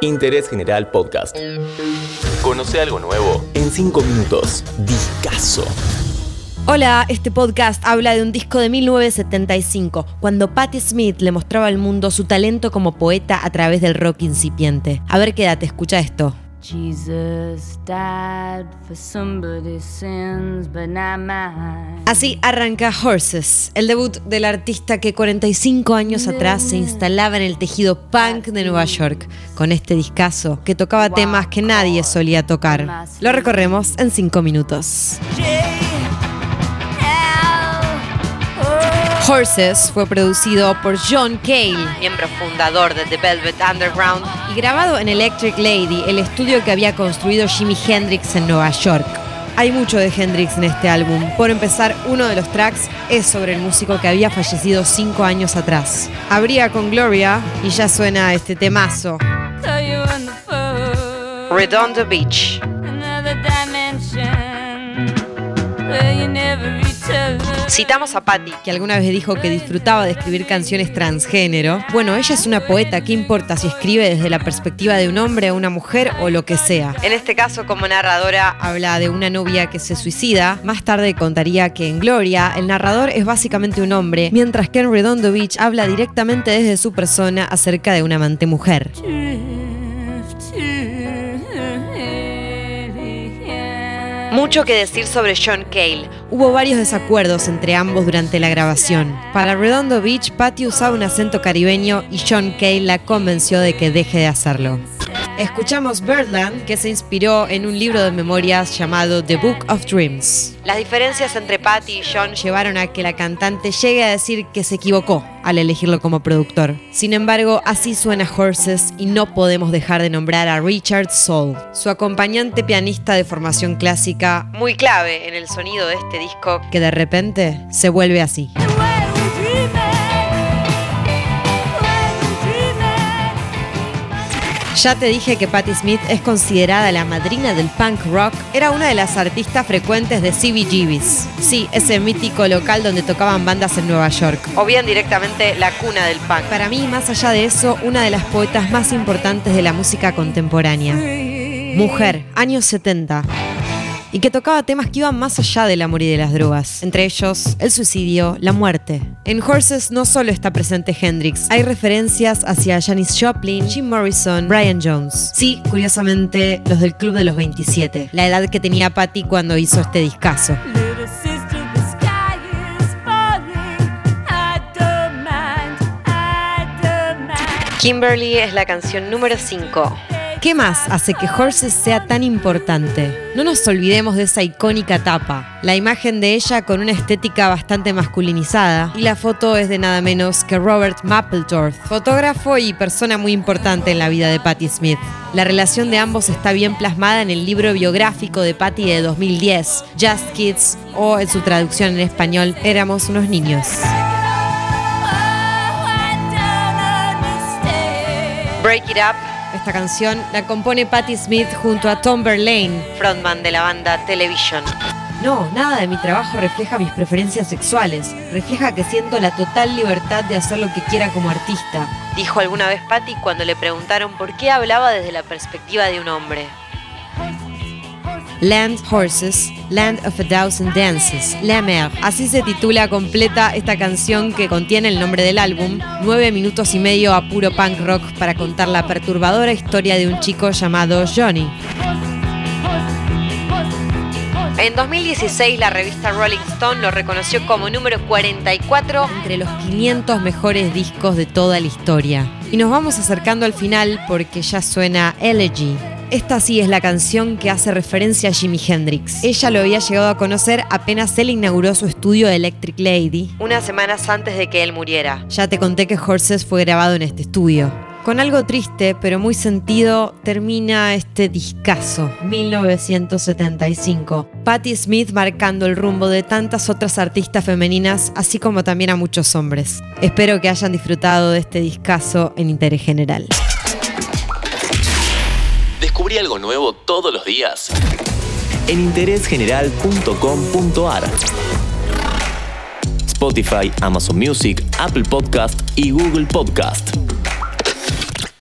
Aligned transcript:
Interés 0.00 0.48
General 0.48 0.90
Podcast. 0.90 1.36
Conoce 2.42 2.80
algo 2.80 2.98
nuevo 2.98 3.44
en 3.54 3.70
5 3.70 4.02
minutos. 4.02 4.64
Discaso. 4.78 5.64
Hola, 6.66 7.04
este 7.08 7.30
podcast 7.30 7.84
habla 7.84 8.14
de 8.14 8.22
un 8.22 8.32
disco 8.32 8.58
de 8.58 8.68
1975, 8.68 10.06
cuando 10.20 10.54
Patti 10.54 10.80
Smith 10.80 11.20
le 11.20 11.32
mostraba 11.32 11.66
al 11.66 11.78
mundo 11.78 12.10
su 12.10 12.24
talento 12.24 12.70
como 12.70 12.92
poeta 12.92 13.40
a 13.44 13.50
través 13.50 13.80
del 13.80 13.94
rock 13.94 14.22
incipiente. 14.22 15.02
A 15.08 15.18
ver, 15.18 15.34
quédate, 15.34 15.66
escucha 15.66 15.98
esto. 15.98 16.34
Así 22.06 22.38
arranca 22.40 22.92
Horses, 23.02 23.72
el 23.74 23.88
debut 23.88 24.18
del 24.24 24.44
artista 24.44 24.98
que 24.98 25.12
45 25.12 25.94
años 25.94 26.28
atrás 26.28 26.62
se 26.62 26.76
instalaba 26.76 27.36
en 27.36 27.42
el 27.42 27.58
tejido 27.58 28.00
punk 28.10 28.46
de 28.46 28.62
Nueva 28.62 28.84
York, 28.84 29.28
con 29.56 29.72
este 29.72 29.94
discazo 29.94 30.62
que 30.64 30.74
tocaba 30.74 31.10
temas 31.10 31.48
que 31.48 31.62
nadie 31.62 32.04
solía 32.04 32.46
tocar. 32.46 33.06
Lo 33.20 33.32
recorremos 33.32 33.94
en 33.98 34.10
5 34.10 34.42
minutos. 34.42 35.18
Horses 39.32 39.90
fue 39.94 40.06
producido 40.06 40.76
por 40.82 40.98
John 40.98 41.38
Cale, 41.42 41.88
miembro 42.00 42.28
fundador 42.38 42.92
de 42.92 43.06
The 43.06 43.16
Velvet 43.16 43.54
Underground, 43.66 44.26
y 44.52 44.54
grabado 44.56 44.98
en 44.98 45.08
Electric 45.08 45.56
Lady, 45.56 46.04
el 46.06 46.18
estudio 46.18 46.62
que 46.62 46.70
había 46.70 46.94
construido 46.94 47.48
Jimi 47.48 47.74
Hendrix 47.74 48.36
en 48.36 48.46
Nueva 48.46 48.68
York. 48.72 49.06
Hay 49.56 49.72
mucho 49.72 49.96
de 49.96 50.12
Hendrix 50.14 50.58
en 50.58 50.64
este 50.64 50.90
álbum. 50.90 51.30
Por 51.38 51.48
empezar, 51.48 51.96
uno 52.08 52.26
de 52.26 52.36
los 52.36 52.52
tracks 52.52 52.90
es 53.08 53.24
sobre 53.24 53.54
el 53.54 53.62
músico 53.62 53.98
que 53.98 54.08
había 54.08 54.28
fallecido 54.28 54.84
cinco 54.84 55.24
años 55.24 55.56
atrás. 55.56 56.10
Abría 56.28 56.68
con 56.68 56.90
Gloria 56.90 57.40
y 57.64 57.70
ya 57.70 57.88
suena 57.88 58.34
este 58.34 58.54
temazo. 58.54 59.16
Redondo 61.50 62.04
Beach. 62.06 62.60
Citamos 67.68 68.14
a 68.14 68.24
Patty, 68.24 68.52
que 68.64 68.70
alguna 68.70 68.98
vez 68.98 69.08
dijo 69.08 69.34
que 69.34 69.48
disfrutaba 69.48 70.04
de 70.04 70.12
escribir 70.12 70.46
canciones 70.46 70.92
transgénero. 70.92 71.82
Bueno, 71.92 72.16
ella 72.16 72.34
es 72.34 72.46
una 72.46 72.66
poeta, 72.66 73.02
¿qué 73.02 73.12
importa 73.12 73.56
si 73.56 73.66
escribe 73.66 74.08
desde 74.08 74.28
la 74.28 74.38
perspectiva 74.38 74.96
de 74.96 75.08
un 75.08 75.16
hombre, 75.16 75.52
una 75.52 75.70
mujer 75.70 76.12
o 76.20 76.28
lo 76.28 76.44
que 76.44 76.58
sea? 76.58 76.94
En 77.02 77.12
este 77.12 77.34
caso, 77.34 77.66
como 77.66 77.88
narradora, 77.88 78.50
habla 78.60 78.98
de 78.98 79.08
una 79.08 79.30
novia 79.30 79.70
que 79.70 79.78
se 79.78 79.96
suicida. 79.96 80.58
Más 80.64 80.84
tarde 80.84 81.14
contaría 81.14 81.72
que 81.72 81.88
en 81.88 81.98
Gloria, 81.98 82.52
el 82.56 82.66
narrador 82.66 83.08
es 83.10 83.24
básicamente 83.24 83.80
un 83.80 83.92
hombre, 83.92 84.30
mientras 84.32 84.68
que 84.68 84.80
en 84.80 84.92
Redondo 84.92 85.32
Beach 85.32 85.58
habla 85.58 85.86
directamente 85.86 86.50
desde 86.50 86.76
su 86.76 86.92
persona 86.92 87.44
acerca 87.44 87.94
de 87.94 88.02
una 88.02 88.16
amante 88.16 88.46
mujer. 88.46 88.90
Mucho 94.32 94.64
que 94.64 94.72
decir 94.72 95.06
sobre 95.06 95.34
John 95.36 95.66
Cale. 95.70 96.08
Hubo 96.30 96.52
varios 96.52 96.78
desacuerdos 96.78 97.48
entre 97.48 97.74
ambos 97.74 98.06
durante 98.06 98.40
la 98.40 98.48
grabación. 98.48 99.14
Para 99.34 99.56
Redondo 99.56 100.00
Beach, 100.00 100.32
Patty 100.32 100.66
usaba 100.66 100.96
un 100.96 101.02
acento 101.02 101.42
caribeño 101.42 102.02
y 102.10 102.18
John 102.18 102.54
Cale 102.58 102.80
la 102.80 102.98
convenció 102.98 103.60
de 103.60 103.74
que 103.74 103.90
deje 103.90 104.20
de 104.20 104.28
hacerlo. 104.28 104.78
Escuchamos 105.38 106.02
Birdland, 106.02 106.64
que 106.66 106.76
se 106.76 106.90
inspiró 106.90 107.48
en 107.48 107.64
un 107.64 107.78
libro 107.78 108.02
de 108.02 108.12
memorias 108.12 108.76
llamado 108.76 109.24
The 109.24 109.36
Book 109.36 109.64
of 109.68 109.86
Dreams. 109.86 110.56
Las 110.64 110.76
diferencias 110.76 111.34
entre 111.36 111.58
Patty 111.58 112.00
y 112.00 112.02
John 112.02 112.34
llevaron 112.34 112.76
a 112.76 112.88
que 112.88 113.02
la 113.02 113.14
cantante 113.14 113.70
llegue 113.70 114.04
a 114.04 114.10
decir 114.10 114.46
que 114.52 114.62
se 114.62 114.74
equivocó 114.74 115.24
al 115.42 115.58
elegirlo 115.58 116.00
como 116.00 116.20
productor. 116.20 116.76
Sin 116.92 117.14
embargo, 117.14 117.62
así 117.64 117.94
suena 117.94 118.30
Horses 118.36 118.92
y 118.98 119.06
no 119.06 119.34
podemos 119.34 119.72
dejar 119.72 120.02
de 120.02 120.10
nombrar 120.10 120.48
a 120.48 120.60
Richard 120.60 121.10
Soul, 121.10 121.56
su 121.72 121.88
acompañante 121.88 122.62
pianista 122.62 123.14
de 123.14 123.24
formación 123.24 123.76
clásica, 123.76 124.48
muy 124.52 124.74
clave 124.74 125.28
en 125.28 125.34
el 125.34 125.48
sonido 125.48 125.86
de 125.86 125.94
este 125.94 126.18
disco 126.18 126.60
que 126.70 126.78
de 126.78 126.90
repente 126.90 127.58
se 127.70 127.88
vuelve 127.88 128.20
así. 128.20 128.50
Ya 134.82 134.96
te 134.96 135.06
dije 135.06 135.36
que 135.36 135.46
Patti 135.46 135.72
Smith 135.76 136.00
es 136.08 136.20
considerada 136.22 136.90
la 136.90 137.04
madrina 137.04 137.54
del 137.54 137.68
punk 137.68 138.04
rock. 138.06 138.34
Era 138.52 138.72
una 138.72 138.88
de 138.88 138.96
las 138.96 139.16
artistas 139.16 139.64
frecuentes 139.64 140.20
de 140.22 140.32
CBGB's. 140.32 141.28
Sí, 141.40 141.68
ese 141.70 142.00
mítico 142.00 142.48
local 142.48 142.82
donde 142.82 143.04
tocaban 143.04 143.44
bandas 143.44 143.78
en 143.78 143.86
Nueva 143.86 144.08
York. 144.08 144.40
O 144.56 144.64
bien 144.64 144.84
directamente 144.84 145.54
la 145.54 145.70
cuna 145.70 146.04
del 146.06 146.18
punk. 146.18 146.42
Para 146.50 146.68
mí, 146.68 146.88
más 146.88 147.08
allá 147.08 147.30
de 147.30 147.44
eso, 147.44 147.78
una 147.84 148.02
de 148.02 148.10
las 148.10 148.24
poetas 148.24 148.72
más 148.72 148.92
importantes 148.92 149.54
de 149.54 149.62
la 149.62 149.72
música 149.72 150.16
contemporánea. 150.16 150.96
Mujer, 151.76 152.24
años 152.34 152.64
70 152.64 153.22
y 154.12 154.20
que 154.20 154.30
tocaba 154.30 154.62
temas 154.62 154.90
que 154.90 155.00
iban 155.00 155.18
más 155.18 155.38
allá 155.38 155.66
del 155.66 155.82
amor 155.82 156.02
y 156.02 156.10
de 156.10 156.18
las 156.18 156.32
drogas, 156.32 156.82
entre 156.82 157.04
ellos 157.04 157.56
el 157.58 157.70
suicidio, 157.70 158.36
la 158.40 158.52
muerte. 158.52 159.02
En 159.24 159.42
Horses 159.42 159.90
no 159.90 160.04
solo 160.04 160.30
está 160.30 160.52
presente 160.52 160.96
Hendrix, 160.98 161.50
hay 161.50 161.62
referencias 161.62 162.44
hacia 162.46 162.80
Janis 162.80 163.16
Joplin, 163.18 163.66
Jim 163.66 163.88
Morrison, 163.88 164.46
Brian 164.48 164.80
Jones. 164.82 165.32
Sí, 165.34 165.62
curiosamente, 165.70 166.62
los 166.68 166.80
del 166.80 166.94
Club 166.94 167.14
de 167.14 167.24
los 167.24 167.36
27, 167.36 168.10
la 168.12 168.26
edad 168.26 168.48
que 168.48 168.60
tenía 168.60 168.90
Patty 168.90 169.24
cuando 169.24 169.56
hizo 169.56 169.80
este 169.80 170.00
discazo. 170.00 170.56
Kimberly 177.80 178.34
es 178.34 178.52
la 178.52 178.64
canción 178.64 179.10
número 179.10 179.36
5. 179.36 180.11
¿Qué 180.42 180.56
más 180.56 180.88
hace 180.88 181.14
que 181.14 181.26
Horses 181.26 181.72
sea 181.72 182.08
tan 182.08 182.24
importante? 182.24 183.16
No 183.36 183.44
nos 183.44 183.64
olvidemos 183.68 184.16
de 184.16 184.24
esa 184.24 184.42
icónica 184.42 184.98
tapa, 184.98 185.60
la 185.62 185.76
imagen 185.76 186.20
de 186.20 186.34
ella 186.34 186.62
con 186.62 186.80
una 186.80 186.90
estética 186.90 187.48
bastante 187.48 187.92
masculinizada, 187.92 188.92
y 188.96 189.02
la 189.02 189.14
foto 189.14 189.56
es 189.56 189.68
de 189.68 189.78
nada 189.78 190.00
menos 190.00 190.42
que 190.42 190.58
Robert 190.58 191.04
Mapplethorpe, 191.04 191.78
fotógrafo 191.86 192.58
y 192.58 192.72
persona 192.72 193.18
muy 193.18 193.30
importante 193.30 193.92
en 193.92 194.00
la 194.00 194.08
vida 194.08 194.30
de 194.30 194.40
Patti 194.40 194.68
Smith. 194.68 194.98
La 195.32 195.44
relación 195.44 195.92
de 195.92 195.98
ambos 195.98 196.28
está 196.28 196.50
bien 196.50 196.76
plasmada 196.76 197.22
en 197.22 197.30
el 197.30 197.46
libro 197.46 197.72
biográfico 197.72 198.40
de 198.40 198.54
Patti 198.54 198.90
de 198.90 199.00
2010, 199.00 199.84
Just 199.92 200.32
Kids, 200.32 200.76
o 200.96 201.20
en 201.20 201.28
su 201.28 201.40
traducción 201.42 201.90
en 201.90 202.00
español, 202.00 202.56
Éramos 202.64 203.08
unos 203.08 203.28
niños. 203.28 203.64
Break 208.64 208.90
It 208.90 208.96
Up 208.96 209.31
esta 209.54 209.72
canción 209.72 210.22
la 210.32 210.46
compone 210.46 210.86
Patti 210.86 211.16
Smith 211.16 211.48
junto 211.62 211.88
a 211.88 212.00
Tom 212.00 212.22
Verlaine, 212.22 212.82
frontman 212.98 213.42
de 213.42 213.50
la 213.50 213.62
banda 213.62 214.04
Television. 214.06 214.64
No, 215.22 215.48
nada 215.54 215.80
de 215.80 215.86
mi 215.86 215.96
trabajo 215.98 216.40
refleja 216.40 216.78
mis 216.78 216.90
preferencias 216.90 217.48
sexuales. 217.48 218.12
Refleja 218.32 218.74
que 218.74 218.82
siento 218.82 219.20
la 219.20 219.30
total 219.30 219.76
libertad 219.76 220.24
de 220.24 220.36
hacer 220.36 220.58
lo 220.58 220.72
que 220.74 220.80
quiera 220.82 221.10
como 221.10 221.30
artista, 221.30 221.86
dijo 222.16 222.40
alguna 222.40 222.68
vez 222.68 222.80
Patti 222.88 223.14
cuando 223.16 223.44
le 223.44 223.54
preguntaron 223.54 224.12
por 224.12 224.36
qué 224.36 224.50
hablaba 224.50 224.90
desde 224.90 225.12
la 225.12 225.22
perspectiva 225.22 225.84
de 225.86 226.00
un 226.00 226.08
hombre. 226.08 226.48
Land 228.42 228.80
Horses, 228.90 229.52
Land 229.70 230.04
of 230.04 230.18
a 230.18 230.24
Thousand 230.24 230.74
Dances, 230.74 231.36
La 231.42 231.62
Mer. 231.62 231.92
Así 232.02 232.26
se 232.26 232.42
titula 232.42 232.88
completa 232.88 233.54
esta 233.54 233.78
canción 233.78 234.32
que 234.32 234.48
contiene 234.48 234.88
el 234.88 234.98
nombre 234.98 235.22
del 235.22 235.38
álbum, 235.38 235.78
nueve 236.02 236.32
minutos 236.32 236.74
y 236.74 236.80
medio 236.80 237.14
a 237.14 237.28
puro 237.28 237.52
punk 237.52 237.78
rock 237.78 238.02
para 238.18 238.34
contar 238.34 238.66
la 238.66 238.84
perturbadora 238.88 239.52
historia 239.52 239.96
de 239.96 240.08
un 240.08 240.18
chico 240.18 240.50
llamado 240.50 241.04
Johnny. 241.06 241.48
En 244.58 244.74
2016 244.74 245.60
la 245.60 245.70
revista 245.70 246.10
Rolling 246.10 246.38
Stone 246.48 246.80
lo 246.80 246.90
reconoció 246.90 247.46
como 247.46 247.70
número 247.70 248.04
44 248.08 249.08
entre 249.18 249.36
los 249.36 249.48
500 249.48 250.20
mejores 250.20 250.74
discos 250.74 251.14
de 251.14 251.26
toda 251.26 251.60
la 251.60 251.68
historia. 251.68 252.28
Y 252.50 252.56
nos 252.56 252.70
vamos 252.70 252.98
acercando 252.98 253.46
al 253.46 253.54
final 253.54 254.00
porque 254.08 254.42
ya 254.42 254.60
suena 254.62 255.14
Elegy, 255.20 255.76
esta 256.12 256.38
sí 256.40 256.60
es 256.60 256.68
la 256.68 256.82
canción 256.82 257.38
que 257.38 257.48
hace 257.48 257.72
referencia 257.72 258.28
a 258.28 258.34
Jimi 258.34 258.60
Hendrix. 258.68 259.24
Ella 259.24 259.48
lo 259.48 259.60
había 259.60 259.78
llegado 259.78 260.10
a 260.10 260.18
conocer 260.18 260.62
apenas 260.68 261.18
él 261.18 261.30
inauguró 261.30 261.74
su 261.74 261.86
estudio 261.86 262.28
de 262.28 262.36
Electric 262.36 262.78
Lady, 262.78 263.34
unas 263.38 263.64
semanas 263.64 264.10
antes 264.10 264.36
de 264.36 264.48
que 264.48 264.62
él 264.62 264.74
muriera. 264.74 265.24
Ya 265.30 265.48
te 265.48 265.58
conté 265.58 265.86
que 265.86 265.96
Horses 265.96 266.44
fue 266.44 266.66
grabado 266.66 266.96
en 266.96 267.02
este 267.02 267.22
estudio. 267.22 267.72
Con 268.04 268.20
algo 268.20 268.44
triste, 268.44 268.94
pero 269.00 269.18
muy 269.18 269.32
sentido, 269.32 270.14
termina 270.22 270.94
este 270.94 271.30
discazo, 271.30 272.10
1975. 272.24 274.28
Patti 274.44 274.76
Smith 274.76 275.12
marcando 275.12 275.64
el 275.64 275.76
rumbo 275.76 276.08
de 276.08 276.22
tantas 276.22 276.68
otras 276.68 276.98
artistas 276.98 277.42
femeninas, 277.44 278.12
así 278.16 278.38
como 278.38 278.64
también 278.64 278.90
a 278.90 278.96
muchos 278.96 279.34
hombres. 279.34 279.80
Espero 280.02 280.42
que 280.42 280.50
hayan 280.50 280.72
disfrutado 280.72 281.30
de 281.30 281.38
este 281.38 281.60
discazo 281.60 282.34
en 282.36 282.50
interés 282.50 282.82
general. 282.82 283.26
Descubrí 286.02 286.18
algo 286.18 286.40
nuevo 286.40 286.72
todos 286.72 287.14
los 287.14 287.24
días 287.24 287.70
en 288.66 288.80
interésgeneral.com.ar. 288.80 291.04
Spotify, 293.06 293.70
Amazon 293.80 294.18
Music, 294.18 294.64
Apple 294.80 295.04
Podcast 295.04 295.60
y 295.76 295.92
Google 295.92 296.26
Podcast. 296.26 296.96